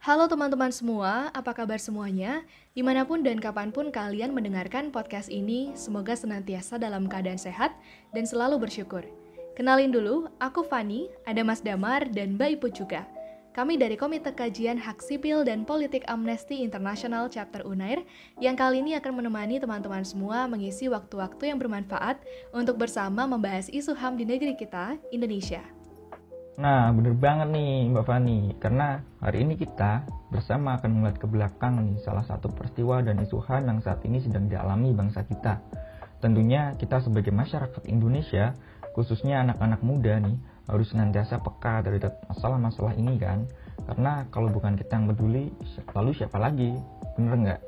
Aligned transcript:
Halo 0.00 0.24
teman-teman 0.32 0.72
semua, 0.72 1.28
apa 1.36 1.52
kabar 1.52 1.76
semuanya? 1.76 2.40
Di 2.72 2.80
mana 2.80 3.04
pun 3.04 3.20
dan 3.20 3.36
kapan 3.36 3.68
pun 3.68 3.92
kalian 3.92 4.32
mendengarkan 4.32 4.88
podcast 4.88 5.28
ini, 5.28 5.76
semoga 5.76 6.16
senantiasa 6.16 6.80
dalam 6.80 7.04
keadaan 7.04 7.36
sehat 7.36 7.76
dan 8.16 8.24
selalu 8.24 8.64
bersyukur. 8.64 9.04
Kenalin 9.52 9.92
dulu, 9.92 10.32
aku 10.40 10.64
Fani, 10.64 11.12
ada 11.28 11.44
Mas 11.44 11.60
Damar, 11.60 12.08
dan 12.08 12.40
Mbak 12.40 12.48
Ipu 12.56 12.72
juga. 12.72 13.04
Kami 13.52 13.76
dari 13.76 14.00
Komite 14.00 14.32
Kajian 14.32 14.80
Hak 14.80 15.04
Sipil 15.04 15.44
dan 15.44 15.68
Politik 15.68 16.08
Amnesty 16.08 16.64
International 16.64 17.28
Chapter 17.28 17.60
Unair 17.68 18.00
yang 18.40 18.56
kali 18.56 18.80
ini 18.80 18.96
akan 18.96 19.20
menemani 19.20 19.60
teman-teman 19.60 20.00
semua 20.00 20.48
mengisi 20.48 20.88
waktu-waktu 20.88 21.52
yang 21.52 21.60
bermanfaat 21.60 22.24
untuk 22.56 22.80
bersama 22.80 23.28
membahas 23.28 23.68
isu 23.68 23.92
HAM 23.92 24.16
di 24.16 24.24
negeri 24.24 24.56
kita, 24.56 24.96
Indonesia. 25.12 25.60
Nah, 26.58 26.90
bener 26.90 27.14
banget 27.14 27.48
nih 27.54 27.92
Mbak 27.94 28.04
Fani, 28.08 28.38
karena 28.58 28.98
hari 29.22 29.46
ini 29.46 29.54
kita 29.54 30.02
bersama 30.34 30.74
akan 30.80 30.90
melihat 30.98 31.22
ke 31.22 31.26
belakang 31.30 31.78
nih 31.86 32.02
salah 32.02 32.26
satu 32.26 32.50
peristiwa 32.50 32.98
dan 33.06 33.22
isu 33.22 33.38
HAM 33.38 33.70
yang 33.70 33.78
saat 33.78 34.02
ini 34.02 34.18
sedang 34.18 34.50
dialami 34.50 34.90
bangsa 34.90 35.22
kita. 35.22 35.62
Tentunya 36.20 36.74
kita 36.76 37.00
sebagai 37.00 37.30
masyarakat 37.30 37.86
Indonesia, 37.86 38.52
khususnya 38.92 39.40
anak-anak 39.46 39.80
muda 39.80 40.18
nih, 40.20 40.36
harus 40.68 40.90
senantiasa 40.90 41.40
peka 41.40 41.86
dari 41.86 42.02
masalah-masalah 42.28 42.94
ini 42.98 43.14
kan? 43.16 43.46
Karena 43.88 44.28
kalau 44.28 44.52
bukan 44.52 44.76
kita 44.76 45.00
yang 45.00 45.06
peduli 45.10 45.48
lalu 45.96 46.10
siapa 46.12 46.36
lagi? 46.36 46.76
Bener 47.16 47.34
nggak? 47.40 47.60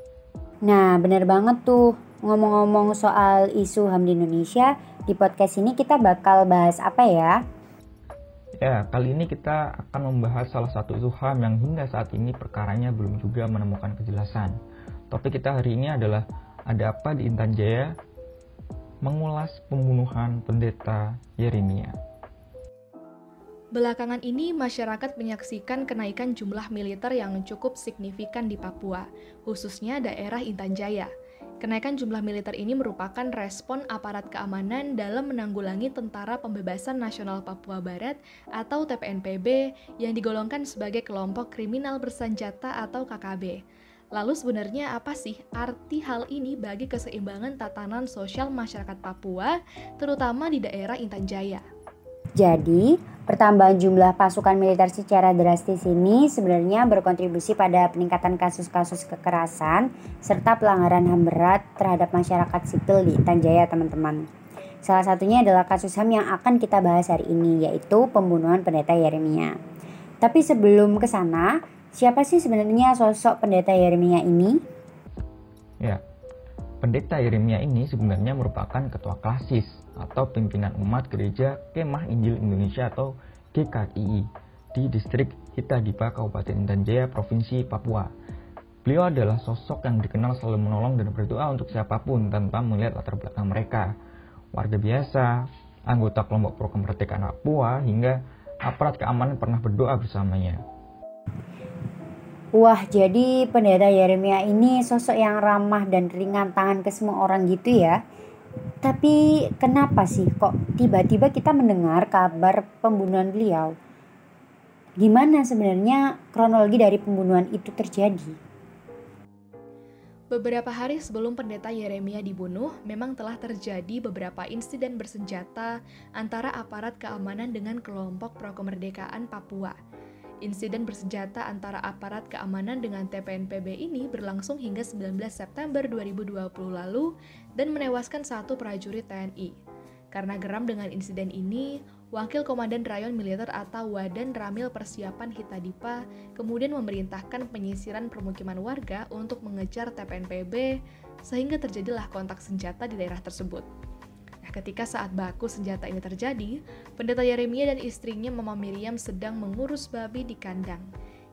Nah 0.63 0.95
bener 1.01 1.27
banget 1.27 1.65
tuh. 1.67 1.97
Ngomong-ngomong 2.23 2.95
soal 2.95 3.51
isu 3.51 3.91
HAM 3.91 4.07
di 4.07 4.15
Indonesia 4.15 4.79
di 5.03 5.11
podcast 5.11 5.59
ini 5.59 5.75
kita 5.75 5.99
bakal 5.99 6.47
bahas 6.47 6.79
apa 6.79 7.03
ya 7.03 7.43
Ya, 8.61 8.85
kali 8.93 9.17
ini 9.17 9.25
kita 9.25 9.73
akan 9.89 10.13
membahas 10.13 10.53
salah 10.53 10.69
satu 10.69 10.93
isu 10.93 11.09
HAM 11.09 11.41
yang 11.41 11.55
hingga 11.57 11.89
saat 11.89 12.13
ini 12.13 12.29
perkaranya 12.29 12.93
belum 12.93 13.17
juga 13.17 13.49
menemukan 13.49 13.97
kejelasan. 13.97 14.53
Topik 15.09 15.41
kita 15.41 15.57
hari 15.57 15.73
ini 15.73 15.89
adalah 15.89 16.25
ada 16.61 16.93
apa 16.93 17.17
di 17.17 17.25
Intan 17.25 17.49
Jaya 17.57 17.97
mengulas 19.01 19.57
pembunuhan 19.73 20.45
pendeta 20.45 21.17
Yeremia. 21.35 21.91
Belakangan 23.73 24.21
ini, 24.21 24.53
masyarakat 24.53 25.17
menyaksikan 25.17 25.89
kenaikan 25.89 26.37
jumlah 26.37 26.69
militer 26.69 27.09
yang 27.09 27.41
cukup 27.41 27.73
signifikan 27.73 28.45
di 28.45 28.53
Papua, 28.53 29.09
khususnya 29.49 29.97
daerah 29.97 30.45
Intan 30.45 30.77
Jaya. 30.77 31.09
Kenaikan 31.63 31.95
jumlah 31.95 32.19
militer 32.19 32.59
ini 32.59 32.75
merupakan 32.75 33.23
respon 33.31 33.87
aparat 33.87 34.27
keamanan 34.27 34.99
dalam 34.99 35.31
menanggulangi 35.31 35.95
Tentara 35.95 36.35
Pembebasan 36.35 36.99
Nasional 36.99 37.39
Papua 37.39 37.79
Barat 37.79 38.19
atau 38.51 38.83
TPNPB 38.83 39.71
yang 39.95 40.11
digolongkan 40.11 40.67
sebagai 40.67 41.07
kelompok 41.07 41.55
kriminal 41.55 42.03
bersenjata 42.03 42.83
atau 42.83 43.07
KKB. 43.07 43.63
Lalu 44.11 44.33
sebenarnya 44.35 44.91
apa 44.91 45.15
sih 45.15 45.39
arti 45.55 46.03
hal 46.03 46.27
ini 46.27 46.59
bagi 46.59 46.83
keseimbangan 46.91 47.55
tatanan 47.55 48.11
sosial 48.11 48.51
masyarakat 48.51 48.99
Papua, 48.99 49.63
terutama 49.95 50.51
di 50.51 50.59
daerah 50.59 50.99
Intan 50.99 51.23
Jaya? 51.23 51.63
Jadi, 52.33 52.97
pertambahan 53.29 53.77
jumlah 53.77 54.17
pasukan 54.17 54.57
militer 54.57 54.89
secara 54.89 55.37
drastis 55.37 55.85
ini 55.85 56.25
sebenarnya 56.25 56.89
berkontribusi 56.89 57.53
pada 57.53 57.93
peningkatan 57.93 58.41
kasus-kasus 58.41 59.05
kekerasan 59.05 59.93
serta 60.17 60.57
pelanggaran 60.57 61.05
HAM 61.05 61.29
berat 61.29 61.61
terhadap 61.77 62.09
masyarakat 62.09 62.61
sipil 62.65 63.05
di 63.05 63.13
Tanjaya, 63.21 63.69
teman-teman. 63.69 64.25
Salah 64.81 65.05
satunya 65.05 65.45
adalah 65.45 65.69
kasus 65.69 65.93
HAM 65.93 66.09
yang 66.09 66.25
akan 66.25 66.57
kita 66.57 66.81
bahas 66.81 67.07
hari 67.07 67.29
ini, 67.29 67.69
yaitu 67.69 68.09
pembunuhan 68.09 68.65
pendeta 68.65 68.97
Yeremia. 68.97 69.55
Tapi 70.17 70.41
sebelum 70.41 70.97
ke 70.97 71.05
sana, 71.05 71.61
siapa 71.93 72.25
sih 72.25 72.41
sebenarnya 72.41 72.97
sosok 72.97 73.45
pendeta 73.45 73.71
Yeremia 73.71 74.25
ini? 74.25 74.57
Ya, 75.77 76.01
pendeta 76.83 77.15
Yeremia 77.15 77.63
ini 77.63 77.87
sebenarnya 77.87 78.35
merupakan 78.35 78.91
ketua 78.91 79.15
klasis 79.23 79.63
atau 79.95 80.27
pimpinan 80.27 80.75
umat 80.83 81.07
gereja 81.07 81.55
Kemah 81.71 82.11
Injil 82.11 82.35
Indonesia 82.35 82.91
atau 82.91 83.15
GKII 83.55 84.27
di 84.75 84.83
distrik 84.91 85.31
Hitadipa 85.55 86.11
Kabupaten 86.11 86.51
Intan 86.51 86.83
Provinsi 87.07 87.63
Papua. 87.63 88.11
Beliau 88.83 89.07
adalah 89.07 89.39
sosok 89.39 89.87
yang 89.87 90.03
dikenal 90.03 90.35
selalu 90.43 90.59
menolong 90.59 90.99
dan 90.99 91.15
berdoa 91.15 91.55
untuk 91.55 91.71
siapa 91.71 92.03
pun 92.03 92.27
tanpa 92.27 92.59
melihat 92.59 92.99
latar 92.99 93.15
belakang 93.15 93.47
mereka. 93.47 93.95
Warga 94.51 94.75
biasa, 94.75 95.25
anggota 95.87 96.27
kelompok 96.27 96.59
pro 96.59 96.67
kemerdekaan 96.67 97.31
Papua, 97.31 97.79
hingga 97.79 98.19
aparat 98.59 98.99
keamanan 98.99 99.39
pernah 99.39 99.63
berdoa 99.63 99.95
bersamanya. 99.95 100.72
Wah, 102.53 102.85
jadi 102.85 103.49
pendeta 103.49 103.89
Yeremia 103.89 104.45
ini 104.45 104.85
sosok 104.85 105.17
yang 105.17 105.41
ramah 105.41 105.89
dan 105.89 106.05
ringan 106.13 106.53
tangan 106.53 106.85
ke 106.85 106.93
semua 106.93 107.25
orang 107.25 107.49
gitu 107.49 107.81
ya. 107.81 108.05
Tapi 108.77 109.49
kenapa 109.57 110.05
sih 110.05 110.29
kok 110.37 110.53
tiba-tiba 110.77 111.33
kita 111.33 111.49
mendengar 111.49 112.05
kabar 112.13 112.61
pembunuhan 112.77 113.33
beliau? 113.33 113.73
Gimana 114.93 115.41
sebenarnya 115.41 116.21
kronologi 116.29 116.77
dari 116.77 117.01
pembunuhan 117.01 117.49
itu 117.49 117.73
terjadi? 117.73 118.53
Beberapa 120.29 120.69
hari 120.69 121.01
sebelum 121.01 121.33
pendeta 121.33 121.73
Yeremia 121.73 122.21
dibunuh, 122.21 122.77
memang 122.85 123.17
telah 123.17 123.33
terjadi 123.41 123.97
beberapa 123.97 124.45
insiden 124.45 125.01
bersenjata 125.01 125.81
antara 126.13 126.53
aparat 126.53 127.01
keamanan 127.01 127.49
dengan 127.49 127.81
kelompok 127.81 128.37
pro-kemerdekaan 128.37 129.25
Papua. 129.25 129.73
Insiden 130.43 130.83
bersenjata 130.83 131.47
antara 131.47 131.79
aparat 131.79 132.27
keamanan 132.27 132.83
dengan 132.83 133.07
TPNPB 133.07 133.79
ini 133.79 134.11
berlangsung 134.11 134.59
hingga 134.59 134.83
19 134.83 135.15
September 135.31 135.87
2020 135.87 136.35
lalu 136.67 137.15
dan 137.55 137.71
menewaskan 137.71 138.27
satu 138.27 138.59
prajurit 138.59 139.07
TNI. 139.07 139.55
Karena 140.11 140.35
geram 140.35 140.67
dengan 140.67 140.91
insiden 140.91 141.31
ini, 141.31 141.79
Wakil 142.11 142.43
Komandan 142.45 142.83
Rayon 142.83 143.15
Militer 143.15 143.49
atau 143.49 143.95
Wadan 143.95 144.37
Ramil 144.37 144.69
Persiapan 144.69 145.33
Hitadipa 145.33 146.05
kemudian 146.37 146.75
memerintahkan 146.77 147.49
penyisiran 147.49 148.11
permukiman 148.11 148.59
warga 148.59 149.07
untuk 149.09 149.41
mengejar 149.41 149.95
TPNPB 149.95 150.83
sehingga 151.25 151.57
terjadilah 151.57 152.11
kontak 152.11 152.43
senjata 152.43 152.85
di 152.85 152.99
daerah 152.99 153.17
tersebut. 153.17 153.65
Ketika 154.53 154.85
saat 154.85 155.17
baku 155.17 155.49
senjata 155.49 155.89
ini 155.89 155.97
terjadi, 155.97 156.61
pendeta 156.93 157.25
Yeremia 157.25 157.73
dan 157.73 157.81
istrinya 157.81 158.29
Mama 158.29 158.53
Miriam 158.53 159.01
sedang 159.01 159.41
mengurus 159.41 159.89
babi 159.89 160.21
di 160.21 160.37
kandang. 160.37 160.85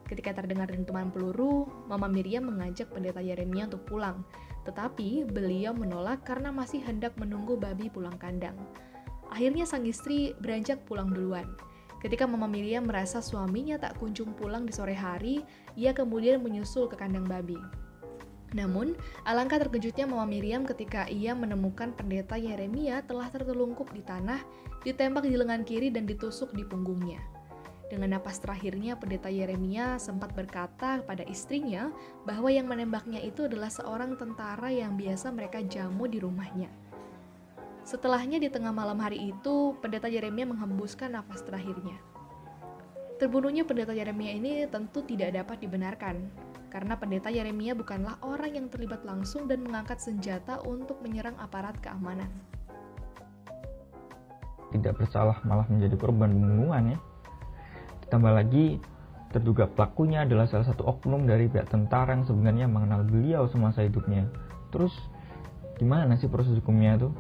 Ketika 0.09 0.33
terdengar 0.33 0.73
dentuman 0.73 1.13
peluru, 1.13 1.69
Mama 1.85 2.09
Miriam 2.09 2.49
mengajak 2.49 2.89
pendeta 2.89 3.21
Yeremia 3.21 3.69
untuk 3.69 3.85
pulang, 3.85 4.25
tetapi 4.65 5.29
beliau 5.29 5.77
menolak 5.77 6.25
karena 6.25 6.49
masih 6.49 6.81
hendak 6.81 7.13
menunggu 7.21 7.61
babi 7.61 7.93
pulang 7.93 8.17
kandang. 8.17 8.57
Akhirnya 9.29 9.69
sang 9.69 9.85
istri 9.85 10.33
beranjak 10.41 10.81
pulang 10.89 11.13
duluan. 11.13 11.45
Ketika 12.01 12.25
Mama 12.25 12.49
Miriam 12.49 12.89
merasa 12.89 13.21
suaminya 13.21 13.77
tak 13.77 14.01
kunjung 14.01 14.33
pulang 14.33 14.65
di 14.65 14.73
sore 14.73 14.97
hari, 14.97 15.45
ia 15.77 15.93
kemudian 15.93 16.41
menyusul 16.41 16.89
ke 16.89 16.97
kandang 16.97 17.29
babi. 17.29 17.61
Namun, 18.51 18.99
alangkah 19.23 19.63
terkejutnya 19.63 20.11
Mama 20.11 20.27
Miriam 20.27 20.67
ketika 20.67 21.07
ia 21.07 21.39
menemukan 21.39 21.95
pendeta 21.95 22.35
Yeremia 22.35 23.07
telah 23.07 23.31
tertelungkup 23.31 23.95
di 23.95 24.03
tanah, 24.03 24.43
ditembak 24.83 25.23
di 25.23 25.39
lengan 25.39 25.63
kiri 25.63 25.95
dan 25.95 26.03
ditusuk 26.03 26.51
di 26.51 26.67
punggungnya. 26.67 27.23
Dengan 27.91 28.15
napas 28.19 28.39
terakhirnya, 28.39 28.95
pendeta 28.95 29.27
Yeremia 29.27 29.99
sempat 29.99 30.31
berkata 30.35 31.03
pada 31.03 31.27
istrinya 31.27 31.91
bahwa 32.23 32.47
yang 32.47 32.71
menembaknya 32.71 33.19
itu 33.19 33.51
adalah 33.51 33.67
seorang 33.67 34.15
tentara 34.15 34.71
yang 34.71 34.95
biasa 34.95 35.35
mereka 35.35 35.59
jamu 35.67 36.07
di 36.07 36.23
rumahnya. 36.23 36.71
Setelahnya 37.83 38.39
di 38.39 38.47
tengah 38.47 38.71
malam 38.71 38.99
hari 39.03 39.35
itu, 39.35 39.75
pendeta 39.83 40.07
Yeremia 40.07 40.47
menghembuskan 40.47 41.19
nafas 41.19 41.43
terakhirnya. 41.43 41.99
Terbunuhnya 43.19 43.67
pendeta 43.67 43.91
Yeremia 43.91 44.39
ini 44.39 44.71
tentu 44.71 45.03
tidak 45.03 45.35
dapat 45.35 45.59
dibenarkan, 45.59 46.31
karena 46.71 46.95
pendeta 46.95 47.29
Yeremia 47.29 47.75
bukanlah 47.75 48.17
orang 48.23 48.55
yang 48.55 48.67
terlibat 48.71 49.03
langsung 49.03 49.51
dan 49.51 49.67
mengangkat 49.67 49.99
senjata 49.99 50.63
untuk 50.63 51.03
menyerang 51.03 51.35
aparat 51.43 51.75
keamanan. 51.83 52.31
Tidak 54.71 54.95
bersalah 54.95 55.43
malah 55.43 55.67
menjadi 55.67 55.99
korban 55.99 56.31
pembunuhan 56.31 56.95
ya. 56.95 56.99
Ditambah 58.07 58.33
lagi, 58.33 58.79
terduga 59.35 59.67
pelakunya 59.67 60.23
adalah 60.23 60.47
salah 60.47 60.71
satu 60.71 60.87
oknum 60.87 61.27
dari 61.27 61.51
pihak 61.51 61.67
tentara 61.67 62.15
yang 62.15 62.23
sebenarnya 62.23 62.71
mengenal 62.71 63.03
beliau 63.03 63.51
semasa 63.51 63.83
hidupnya. 63.83 64.31
Terus, 64.71 64.95
gimana 65.75 66.15
sih 66.15 66.31
proses 66.31 66.55
hukumnya 66.63 67.03
tuh? 67.03 67.11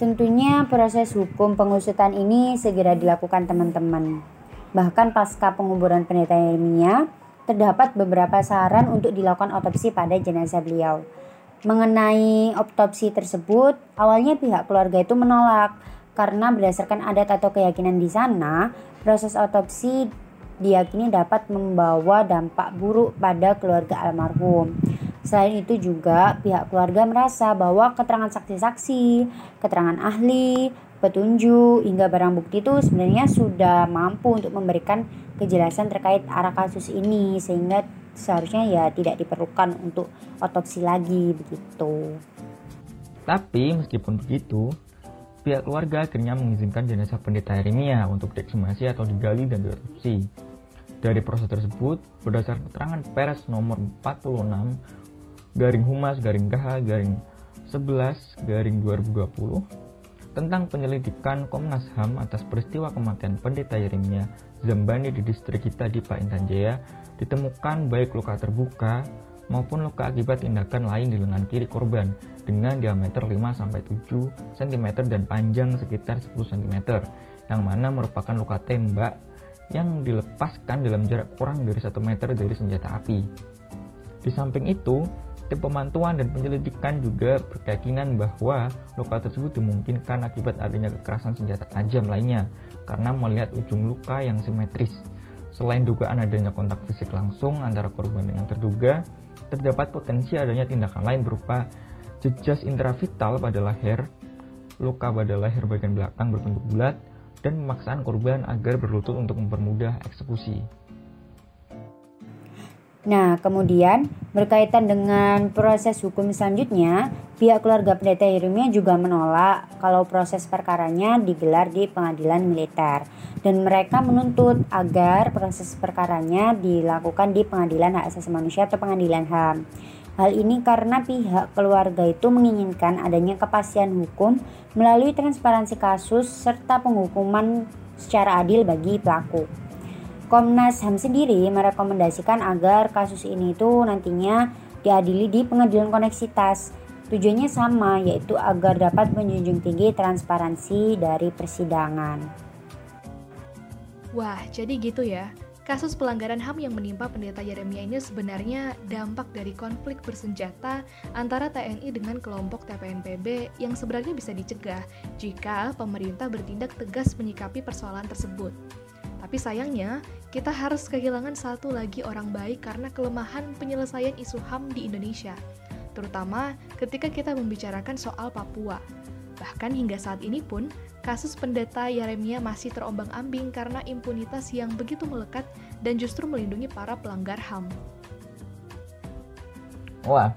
Tentunya 0.00 0.64
proses 0.64 1.12
hukum 1.12 1.60
pengusutan 1.60 2.16
ini 2.16 2.56
segera 2.56 2.96
dilakukan 2.96 3.44
teman-teman. 3.44 4.24
Bahkan 4.70 5.10
pasca 5.10 5.54
penguburan 5.58 6.06
pendeta 6.06 6.38
Yeremia, 6.38 7.10
terdapat 7.50 7.98
beberapa 7.98 8.38
saran 8.46 8.86
untuk 8.86 9.10
dilakukan 9.10 9.50
otopsi 9.50 9.90
pada 9.90 10.14
jenazah 10.14 10.62
beliau. 10.62 11.02
Mengenai 11.66 12.54
otopsi 12.54 13.10
tersebut, 13.10 13.74
awalnya 13.98 14.38
pihak 14.38 14.70
keluarga 14.70 15.02
itu 15.02 15.12
menolak 15.18 15.74
karena 16.14 16.54
berdasarkan 16.54 17.02
adat 17.02 17.28
atau 17.34 17.50
keyakinan 17.50 17.98
di 17.98 18.06
sana, 18.06 18.70
proses 19.02 19.34
otopsi 19.34 20.06
diyakini 20.60 21.10
dapat 21.10 21.48
membawa 21.48 22.22
dampak 22.22 22.76
buruk 22.76 23.16
pada 23.18 23.56
keluarga 23.56 24.06
almarhum. 24.06 24.76
Selain 25.20 25.60
itu 25.60 25.76
juga 25.76 26.40
pihak 26.40 26.72
keluarga 26.72 27.04
merasa 27.04 27.52
bahwa 27.52 27.92
keterangan 27.92 28.32
saksi-saksi, 28.32 29.28
keterangan 29.60 30.00
ahli, 30.00 30.72
petunjuk 31.00 31.82
hingga 31.88 32.12
barang 32.12 32.36
bukti 32.36 32.60
itu 32.60 32.76
sebenarnya 32.84 33.24
sudah 33.26 33.88
mampu 33.88 34.36
untuk 34.36 34.52
memberikan 34.52 35.08
kejelasan 35.40 35.88
terkait 35.88 36.20
arah 36.28 36.52
kasus 36.52 36.92
ini 36.92 37.40
sehingga 37.40 37.88
seharusnya 38.12 38.68
ya 38.68 38.84
tidak 38.92 39.16
diperlukan 39.16 39.80
untuk 39.80 40.12
otopsi 40.44 40.84
lagi 40.84 41.32
begitu. 41.32 42.20
Tapi 43.24 43.72
meskipun 43.80 44.20
begitu, 44.20 44.68
pihak 45.40 45.64
keluarga 45.64 46.04
akhirnya 46.04 46.36
mengizinkan 46.36 46.84
jenazah 46.84 47.16
pendeta 47.16 47.56
Yeremia 47.56 48.04
untuk 48.04 48.36
diekshumasi 48.36 48.92
atau 48.92 49.08
digali 49.08 49.48
dan 49.48 49.64
diotopsi. 49.64 50.28
Dari 51.00 51.24
proses 51.24 51.48
tersebut, 51.48 51.96
berdasarkan 52.28 52.68
keterangan 52.68 53.00
pers 53.16 53.48
nomor 53.48 53.80
46 54.04 55.56
garing 55.56 55.84
Humas 55.88 56.20
garing 56.20 56.46
GH 56.46 56.84
garing 56.84 57.16
11 57.72 58.44
garing 58.46 58.76
2020 58.84 59.89
tentang 60.30 60.70
penyelidikan 60.70 61.50
Komnas 61.50 61.86
HAM 61.98 62.22
atas 62.22 62.46
peristiwa 62.46 62.90
kematian 62.94 63.34
pendeta 63.38 63.74
Yeremia 63.74 64.30
Zambani 64.62 65.10
di 65.10 65.22
distrik 65.26 65.66
kita 65.66 65.90
di 65.90 65.98
Pak 65.98 66.18
Intan 66.22 66.46
Jaya 66.46 66.78
ditemukan 67.18 67.90
baik 67.90 68.14
luka 68.14 68.38
terbuka 68.38 69.02
maupun 69.50 69.82
luka 69.82 70.06
akibat 70.08 70.46
tindakan 70.46 70.86
lain 70.86 71.10
di 71.10 71.18
lengan 71.18 71.44
kiri 71.50 71.66
korban 71.66 72.14
dengan 72.46 72.78
diameter 72.78 73.26
5-7 73.26 74.56
cm 74.56 74.86
dan 75.10 75.26
panjang 75.26 75.74
sekitar 75.74 76.22
10 76.22 76.38
cm 76.38 76.76
yang 77.50 77.60
mana 77.66 77.90
merupakan 77.90 78.32
luka 78.38 78.62
tembak 78.62 79.18
yang 79.74 80.06
dilepaskan 80.06 80.86
dalam 80.86 81.06
jarak 81.06 81.34
kurang 81.34 81.66
dari 81.66 81.78
1 81.78 81.90
meter 81.98 82.34
dari 82.34 82.54
senjata 82.54 82.94
api. 83.02 83.18
Di 84.20 84.30
samping 84.30 84.66
itu, 84.70 85.02
tim 85.50 85.58
pemantauan 85.58 86.14
dan 86.14 86.30
penyelidikan 86.30 87.02
juga 87.02 87.42
berkeyakinan 87.50 88.14
bahwa 88.14 88.70
luka 88.94 89.18
tersebut 89.18 89.58
dimungkinkan 89.58 90.22
akibat 90.22 90.54
adanya 90.62 90.94
kekerasan 90.94 91.34
senjata 91.34 91.66
tajam 91.66 92.06
lainnya 92.06 92.46
karena 92.86 93.10
melihat 93.10 93.50
ujung 93.58 93.90
luka 93.90 94.22
yang 94.22 94.38
simetris. 94.46 94.94
Selain 95.50 95.82
dugaan 95.82 96.22
adanya 96.22 96.54
kontak 96.54 96.78
fisik 96.86 97.10
langsung 97.10 97.58
antara 97.66 97.90
korban 97.90 98.30
dengan 98.30 98.46
terduga, 98.46 99.02
terdapat 99.50 99.90
potensi 99.90 100.38
adanya 100.38 100.62
tindakan 100.70 101.02
lain 101.02 101.26
berupa 101.26 101.66
jejas 102.22 102.62
intravital 102.62 103.42
pada 103.42 103.58
leher, 103.58 104.06
luka 104.78 105.10
pada 105.10 105.34
leher 105.34 105.66
bagian 105.66 105.98
belakang 105.98 106.30
berbentuk 106.30 106.64
bulat, 106.70 106.94
dan 107.42 107.58
pemaksaan 107.66 108.06
korban 108.06 108.46
agar 108.46 108.78
berlutut 108.78 109.18
untuk 109.18 109.34
mempermudah 109.34 109.98
eksekusi. 110.06 110.62
Nah, 113.00 113.40
kemudian 113.40 114.12
berkaitan 114.36 114.84
dengan 114.84 115.48
proses 115.56 116.04
hukum 116.04 116.36
selanjutnya, 116.36 117.08
pihak 117.40 117.64
keluarga 117.64 117.96
pendeta 117.96 118.28
Yeremia 118.28 118.68
juga 118.68 119.00
menolak 119.00 119.72
kalau 119.80 120.04
proses 120.04 120.44
perkaranya 120.44 121.16
digelar 121.16 121.72
di 121.72 121.88
pengadilan 121.88 122.44
militer 122.44 123.08
dan 123.40 123.64
mereka 123.64 124.04
menuntut 124.04 124.60
agar 124.68 125.32
proses 125.32 125.72
perkaranya 125.80 126.52
dilakukan 126.52 127.32
di 127.32 127.40
pengadilan 127.40 127.96
hak 127.96 128.12
asasi 128.12 128.28
manusia 128.28 128.68
atau 128.68 128.76
pengadilan 128.76 129.24
HAM. 129.32 129.64
Hal 130.20 130.36
ini 130.36 130.60
karena 130.60 131.00
pihak 131.00 131.56
keluarga 131.56 132.04
itu 132.04 132.28
menginginkan 132.28 133.00
adanya 133.00 133.40
kepastian 133.40 133.96
hukum 133.96 134.36
melalui 134.76 135.16
transparansi 135.16 135.80
kasus 135.80 136.28
serta 136.28 136.84
penghukuman 136.84 137.64
secara 137.96 138.44
adil 138.44 138.60
bagi 138.68 139.00
pelaku. 139.00 139.69
Komnas 140.30 140.78
HAM 140.86 140.94
sendiri 140.94 141.50
merekomendasikan 141.50 142.38
agar 142.38 142.94
kasus 142.94 143.26
ini 143.26 143.50
itu 143.50 143.82
nantinya 143.82 144.46
diadili 144.86 145.26
di 145.26 145.42
pengadilan 145.42 145.90
koneksitas. 145.90 146.70
Tujuannya 147.10 147.50
sama, 147.50 147.98
yaitu 147.98 148.38
agar 148.38 148.78
dapat 148.78 149.10
menjunjung 149.10 149.58
tinggi 149.58 149.90
transparansi 149.90 150.94
dari 151.02 151.34
persidangan. 151.34 152.22
Wah, 154.14 154.38
jadi 154.54 154.78
gitu 154.78 155.02
ya. 155.02 155.34
Kasus 155.66 155.98
pelanggaran 155.98 156.38
HAM 156.38 156.62
yang 156.62 156.78
menimpa 156.78 157.10
pendeta 157.10 157.42
Yeremia 157.42 157.82
ini 157.82 157.98
sebenarnya 157.98 158.78
dampak 158.86 159.26
dari 159.34 159.50
konflik 159.50 159.98
bersenjata 160.06 160.86
antara 161.18 161.50
TNI 161.50 161.90
dengan 161.90 162.22
kelompok 162.22 162.70
TPNPB 162.70 163.50
yang 163.58 163.74
sebenarnya 163.74 164.14
bisa 164.14 164.30
dicegah 164.30 164.86
jika 165.18 165.74
pemerintah 165.74 166.30
bertindak 166.30 166.70
tegas 166.78 167.18
menyikapi 167.18 167.66
persoalan 167.66 168.06
tersebut. 168.06 168.54
Tapi 169.20 169.36
sayangnya, 169.36 170.00
kita 170.32 170.48
harus 170.48 170.88
kehilangan 170.88 171.36
satu 171.36 171.68
lagi 171.68 172.00
orang 172.00 172.32
baik 172.32 172.64
karena 172.64 172.88
kelemahan 172.88 173.52
penyelesaian 173.60 174.16
isu 174.16 174.40
HAM 174.48 174.72
di 174.72 174.88
Indonesia, 174.88 175.36
terutama 175.92 176.56
ketika 176.80 177.12
kita 177.12 177.36
membicarakan 177.36 178.00
soal 178.00 178.32
Papua. 178.32 178.80
Bahkan 179.36 179.72
hingga 179.72 179.96
saat 179.96 180.20
ini 180.20 180.44
pun, 180.44 180.68
kasus 181.00 181.32
pendeta 181.32 181.88
Yeremia 181.88 182.44
masih 182.44 182.72
terombang-ambing 182.76 183.52
karena 183.52 183.80
impunitas 183.88 184.52
yang 184.52 184.68
begitu 184.76 185.08
melekat 185.08 185.48
dan 185.80 185.96
justru 185.96 186.28
melindungi 186.28 186.68
para 186.68 186.96
pelanggar 186.96 187.40
HAM. 187.40 187.68
Wah, 190.04 190.32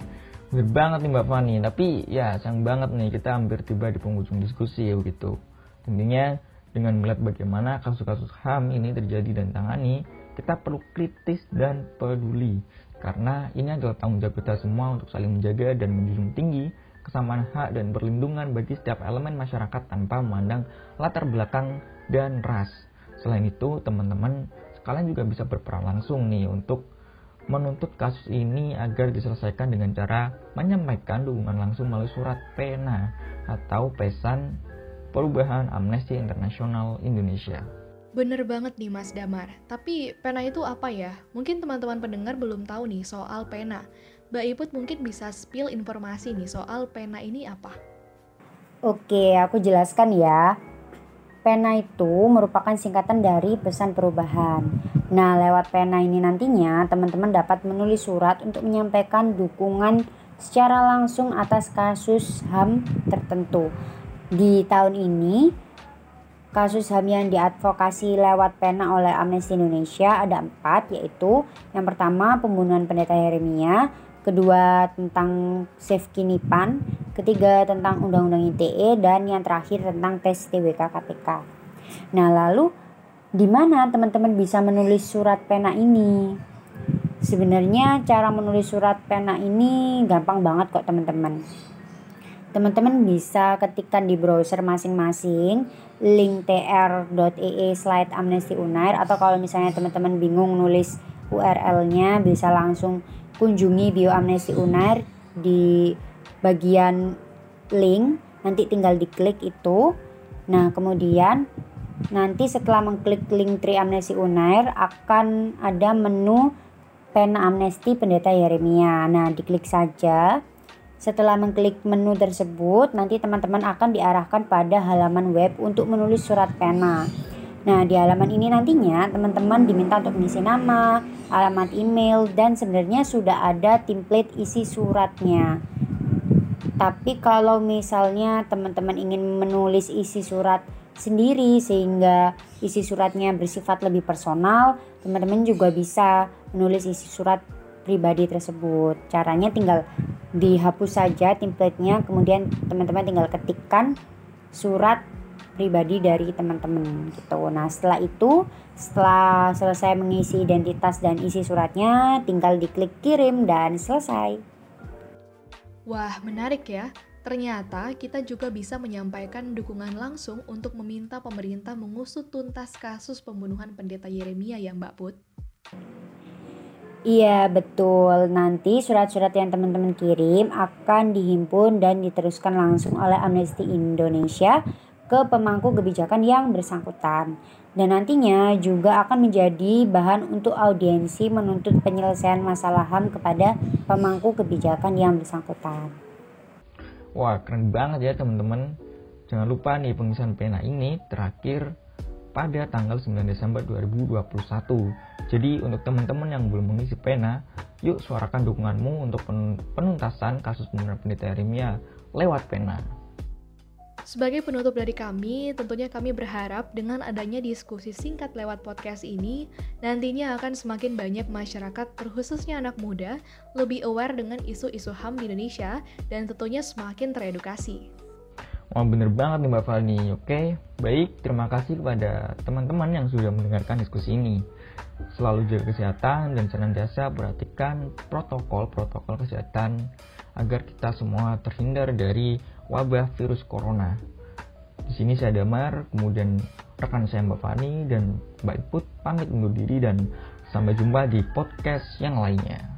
bener 0.52 0.68
banget 0.72 1.00
nih 1.04 1.12
Mbak 1.12 1.28
Fani. 1.28 1.56
Tapi 1.64 1.88
ya 2.08 2.36
sayang 2.40 2.64
banget 2.68 2.92
nih 2.92 3.10
kita 3.12 3.36
hampir 3.36 3.64
tiba 3.64 3.92
di 3.92 4.00
penghujung 4.00 4.44
diskusi 4.44 4.92
ya 4.92 4.96
begitu. 5.00 5.40
Tentunya 5.84 6.40
dengan 6.74 7.00
melihat 7.00 7.22
bagaimana 7.22 7.80
kasus-kasus 7.86 8.34
HAM 8.42 8.74
ini 8.74 8.92
terjadi 8.92 9.46
dan 9.46 9.54
tangani, 9.54 10.02
kita 10.34 10.60
perlu 10.60 10.82
kritis 10.98 11.46
dan 11.54 11.88
peduli. 12.02 12.60
Karena 12.98 13.54
ini 13.54 13.78
adalah 13.78 13.94
tanggung 13.96 14.20
jawab 14.20 14.42
kita 14.42 14.58
semua 14.60 14.98
untuk 14.98 15.08
saling 15.14 15.38
menjaga 15.38 15.78
dan 15.78 15.94
menjunjung 15.94 16.34
tinggi 16.34 16.66
kesamaan 17.04 17.52
hak 17.52 17.76
dan 17.76 17.92
perlindungan 17.92 18.56
bagi 18.56 18.80
setiap 18.80 19.04
elemen 19.04 19.36
masyarakat 19.36 19.92
tanpa 19.92 20.24
memandang 20.24 20.64
latar 20.96 21.28
belakang 21.28 21.84
dan 22.08 22.40
ras. 22.42 22.72
Selain 23.22 23.44
itu, 23.44 23.84
teman-teman 23.84 24.48
sekalian 24.80 25.12
juga 25.12 25.24
bisa 25.28 25.44
berperan 25.44 25.84
langsung 25.84 26.32
nih 26.32 26.48
untuk 26.48 26.88
menuntut 27.52 27.92
kasus 28.00 28.24
ini 28.32 28.72
agar 28.72 29.12
diselesaikan 29.12 29.68
dengan 29.68 29.92
cara 29.92 30.32
menyampaikan 30.56 31.28
dukungan 31.28 31.60
langsung 31.60 31.92
melalui 31.92 32.08
surat 32.16 32.40
pena 32.56 33.12
atau 33.52 33.92
pesan 33.92 34.64
perubahan 35.14 35.70
Amnesty 35.70 36.18
Internasional 36.18 36.98
Indonesia. 37.06 37.62
Bener 38.14 38.46
banget 38.46 38.78
nih 38.78 38.94
Mas 38.94 39.14
Damar, 39.14 39.50
tapi 39.66 40.14
pena 40.22 40.42
itu 40.42 40.62
apa 40.66 40.90
ya? 40.90 41.14
Mungkin 41.34 41.62
teman-teman 41.62 42.02
pendengar 42.02 42.38
belum 42.38 42.66
tahu 42.66 42.90
nih 42.90 43.06
soal 43.06 43.46
pena. 43.50 43.86
Mbak 44.34 44.46
Iput 44.54 44.70
mungkin 44.74 45.06
bisa 45.06 45.30
spill 45.30 45.70
informasi 45.70 46.34
nih 46.34 46.50
soal 46.50 46.90
pena 46.90 47.22
ini 47.22 47.46
apa? 47.46 47.74
Oke, 48.82 49.38
aku 49.38 49.62
jelaskan 49.62 50.14
ya. 50.18 50.58
Pena 51.42 51.78
itu 51.78 52.14
merupakan 52.30 52.74
singkatan 52.76 53.22
dari 53.22 53.56
pesan 53.56 53.94
perubahan. 53.98 54.64
Nah, 55.14 55.38
lewat 55.38 55.70
pena 55.70 56.02
ini 56.02 56.18
nantinya 56.18 56.88
teman-teman 56.90 57.30
dapat 57.30 57.66
menulis 57.66 58.06
surat 58.06 58.42
untuk 58.42 58.66
menyampaikan 58.66 59.38
dukungan 59.38 60.06
secara 60.38 60.84
langsung 60.84 61.32
atas 61.34 61.70
kasus 61.72 62.44
HAM 62.50 62.84
tertentu. 63.08 63.74
Di 64.34 64.66
tahun 64.66 64.98
ini, 64.98 65.54
kasus 66.50 66.90
HAM 66.90 67.06
yang 67.06 67.30
diadvokasi 67.30 68.18
lewat 68.18 68.58
pena 68.58 68.90
oleh 68.98 69.14
Amnesty 69.14 69.54
Indonesia 69.54 70.26
ada 70.26 70.42
empat, 70.42 70.90
yaitu 70.90 71.46
yang 71.70 71.86
pertama 71.86 72.42
pembunuhan 72.42 72.90
pendeta 72.90 73.14
Yeremia, 73.14 73.94
kedua 74.26 74.90
tentang 74.98 75.30
Save 75.78 76.10
Kinipan, 76.10 76.82
ketiga 77.14 77.62
tentang 77.70 78.02
Undang-Undang 78.02 78.58
ITE, 78.58 78.98
dan 78.98 79.30
yang 79.30 79.46
terakhir 79.46 79.86
tentang 79.86 80.18
tes 80.18 80.50
TWK 80.50 80.82
KPK. 80.82 81.28
Nah 82.18 82.34
lalu 82.34 82.74
di 83.30 83.46
mana 83.46 83.86
teman-teman 83.94 84.34
bisa 84.34 84.66
menulis 84.66 85.06
surat 85.06 85.46
pena 85.46 85.78
ini? 85.78 86.34
Sebenarnya 87.22 88.02
cara 88.02 88.34
menulis 88.34 88.66
surat 88.66 88.98
pena 89.06 89.38
ini 89.38 90.02
gampang 90.10 90.42
banget 90.42 90.74
kok 90.74 90.90
teman-teman. 90.90 91.38
Teman-teman 92.54 93.02
bisa 93.02 93.58
ketikkan 93.58 94.06
di 94.06 94.14
browser 94.14 94.62
masing-masing 94.62 95.66
link 95.98 96.46
tr.ee 96.46 97.74
slide 97.74 98.14
amnesty 98.14 98.54
unair 98.54 98.94
atau 98.94 99.18
kalau 99.18 99.42
misalnya 99.42 99.74
teman-teman 99.74 100.22
bingung 100.22 100.54
nulis 100.62 101.02
URL-nya 101.34 102.22
bisa 102.22 102.54
langsung 102.54 103.02
kunjungi 103.42 103.90
bio 103.90 104.14
amnesti 104.14 104.54
unair 104.54 105.02
di 105.34 105.98
bagian 106.46 107.18
link. 107.74 108.22
Nanti 108.46 108.70
tinggal 108.70 109.02
diklik 109.02 109.42
itu. 109.42 109.98
Nah 110.46 110.70
kemudian 110.70 111.50
nanti 112.14 112.46
setelah 112.46 112.86
mengklik 112.86 113.26
link 113.34 113.64
Tri 113.64 113.80
Amnesti 113.80 114.14
Unair 114.14 114.68
akan 114.76 115.58
ada 115.64 115.96
menu 115.96 116.52
pena 117.16 117.48
amnesti 117.48 117.96
pendeta 117.96 118.30
Yeremia. 118.30 119.08
Nah 119.08 119.32
diklik 119.32 119.64
saja 119.64 120.44
setelah 121.04 121.36
mengklik 121.36 121.84
menu 121.84 122.16
tersebut 122.16 122.96
nanti 122.96 123.20
teman-teman 123.20 123.60
akan 123.60 123.92
diarahkan 123.92 124.48
pada 124.48 124.80
halaman 124.80 125.36
web 125.36 125.52
untuk 125.60 125.92
menulis 125.92 126.24
surat 126.24 126.48
pena 126.56 127.04
Nah, 127.64 127.88
di 127.88 127.96
halaman 127.96 128.28
ini 128.28 128.52
nantinya 128.52 129.08
teman-teman 129.08 129.64
diminta 129.64 130.04
untuk 130.04 130.20
mengisi 130.20 130.44
nama, 130.44 131.00
alamat 131.32 131.72
email, 131.72 132.28
dan 132.28 132.60
sebenarnya 132.60 133.08
sudah 133.08 133.40
ada 133.40 133.80
template 133.80 134.36
isi 134.36 134.68
suratnya. 134.68 135.64
Tapi 136.76 137.24
kalau 137.24 137.64
misalnya 137.64 138.44
teman-teman 138.52 139.00
ingin 139.00 139.40
menulis 139.40 139.88
isi 139.88 140.28
surat 140.28 140.60
sendiri 141.00 141.56
sehingga 141.64 142.36
isi 142.60 142.84
suratnya 142.84 143.32
bersifat 143.32 143.80
lebih 143.80 144.04
personal, 144.04 144.76
teman-teman 145.00 145.48
juga 145.48 145.72
bisa 145.72 146.28
menulis 146.52 146.84
isi 146.84 147.08
surat 147.08 147.40
pribadi 147.88 148.28
tersebut. 148.28 149.08
Caranya 149.08 149.48
tinggal 149.56 149.88
dihapus 150.34 150.98
saja 150.98 151.38
template-nya, 151.38 152.02
kemudian 152.04 152.50
teman-teman 152.68 153.06
tinggal 153.06 153.28
ketikkan 153.30 153.94
surat 154.50 155.06
pribadi 155.54 156.02
dari 156.02 156.34
teman-teman 156.34 157.14
gitu. 157.14 157.50
Nah, 157.54 157.70
setelah 157.70 158.02
itu, 158.02 158.46
setelah 158.74 159.54
selesai 159.54 159.94
mengisi 159.94 160.42
identitas 160.42 160.98
dan 160.98 161.22
isi 161.22 161.46
suratnya, 161.46 162.26
tinggal 162.26 162.58
diklik 162.58 162.90
kirim 163.06 163.46
dan 163.46 163.78
selesai. 163.78 164.42
Wah, 165.86 166.18
menarik 166.26 166.66
ya. 166.66 166.90
Ternyata 167.24 167.96
kita 167.96 168.20
juga 168.20 168.52
bisa 168.52 168.76
menyampaikan 168.76 169.56
dukungan 169.56 169.96
langsung 169.96 170.44
untuk 170.44 170.76
meminta 170.76 171.24
pemerintah 171.24 171.72
mengusut 171.72 172.28
tuntas 172.28 172.76
kasus 172.76 173.24
pembunuhan 173.24 173.72
pendeta 173.80 174.12
Yeremia 174.12 174.60
ya 174.60 174.76
Mbak 174.76 174.94
Put. 175.00 175.16
Iya 177.04 177.52
betul, 177.52 178.32
nanti 178.32 178.80
surat-surat 178.80 179.36
yang 179.36 179.52
teman-teman 179.52 179.92
kirim 179.92 180.48
akan 180.56 181.12
dihimpun 181.12 181.84
dan 181.84 182.00
diteruskan 182.00 182.56
langsung 182.56 182.96
oleh 182.96 183.20
Amnesty 183.20 183.68
Indonesia 183.68 184.64
ke 185.12 185.20
pemangku 185.28 185.76
kebijakan 185.76 186.24
yang 186.24 186.56
bersangkutan. 186.56 187.36
Dan 187.76 187.92
nantinya 187.92 188.56
juga 188.56 189.04
akan 189.04 189.28
menjadi 189.28 189.84
bahan 189.84 190.32
untuk 190.32 190.56
audiensi 190.56 191.28
menuntut 191.28 191.76
penyelesaian 191.84 192.40
masalah 192.40 192.88
HAM 192.88 193.12
kepada 193.12 193.60
pemangku 193.84 194.32
kebijakan 194.40 194.96
yang 194.96 195.20
bersangkutan. 195.20 195.92
Wah 197.12 197.36
keren 197.44 197.68
banget 197.68 198.00
ya 198.00 198.14
teman-teman. 198.16 198.80
Jangan 199.28 199.52
lupa 199.52 199.76
nih 199.76 199.92
pengisian 199.92 200.40
pena 200.40 200.64
ini 200.64 200.96
terakhir 201.12 201.76
pada 202.32 202.64
tanggal 202.72 202.96
9 202.96 203.28
Desember 203.28 203.60
2021. 203.60 205.13
Jadi 205.32 205.64
untuk 205.64 205.82
teman-teman 205.88 206.30
yang 206.32 206.52
belum 206.52 206.76
mengisi 206.76 206.96
pena, 207.00 207.42
yuk 207.84 208.00
suarakan 208.04 208.48
dukunganmu 208.48 209.08
untuk 209.08 209.24
penuntasan 209.76 210.44
kasus 210.44 210.68
pembunuhan 210.72 211.00
pendeta 211.00 211.32
Yeremia 211.32 211.80
lewat 212.12 212.48
pena. 212.48 212.80
Sebagai 214.04 214.44
penutup 214.44 214.76
dari 214.76 214.92
kami, 214.92 215.56
tentunya 215.56 215.88
kami 215.88 216.12
berharap 216.12 216.76
dengan 216.76 217.00
adanya 217.00 217.40
diskusi 217.40 217.96
singkat 217.96 218.36
lewat 218.36 218.60
podcast 218.60 219.08
ini, 219.08 219.48
nantinya 219.80 220.36
akan 220.36 220.60
semakin 220.60 221.00
banyak 221.00 221.32
masyarakat, 221.32 221.88
terkhususnya 221.96 222.60
anak 222.60 222.76
muda, 222.84 223.16
lebih 223.56 223.88
aware 223.88 224.12
dengan 224.12 224.44
isu-isu 224.44 224.92
HAM 224.92 225.24
di 225.24 225.32
Indonesia 225.32 225.80
dan 226.12 226.28
tentunya 226.28 226.60
semakin 226.60 227.16
teredukasi. 227.16 227.88
Wah 228.76 228.84
bener 228.84 229.08
banget 229.08 229.48
nih 229.48 229.50
Mbak 229.56 229.66
Fani, 229.72 230.00
oke? 230.18 230.42
Baik, 230.84 231.10
terima 231.24 231.48
kasih 231.48 231.80
kepada 231.80 232.36
teman-teman 232.44 232.92
yang 232.92 233.06
sudah 233.08 233.32
mendengarkan 233.32 233.80
diskusi 233.80 234.20
ini. 234.20 234.44
Selalu 235.14 235.46
jaga 235.52 235.70
kesehatan 235.74 236.34
dan 236.34 236.46
senantiasa 236.50 237.14
perhatikan 237.14 237.94
protokol-protokol 238.10 239.22
kesehatan 239.26 239.78
agar 240.34 240.66
kita 240.66 240.90
semua 240.98 241.38
terhindar 241.46 241.94
dari 241.94 242.42
wabah 242.72 243.14
virus 243.14 243.46
corona. 243.46 243.98
Di 244.84 244.94
sini 244.98 245.14
saya 245.14 245.44
Damar, 245.44 245.88
kemudian 245.94 246.42
rekan 246.82 247.06
saya 247.06 247.24
Mbak 247.24 247.40
Fani 247.40 247.86
dan 247.88 248.18
Mbak 248.42 248.56
Iput 248.68 248.86
pamit 249.06 249.30
undur 249.30 249.54
diri 249.54 249.80
dan 249.80 250.02
sampai 250.52 250.76
jumpa 250.76 251.08
di 251.08 251.22
podcast 251.32 251.86
yang 252.02 252.20
lainnya. 252.20 252.74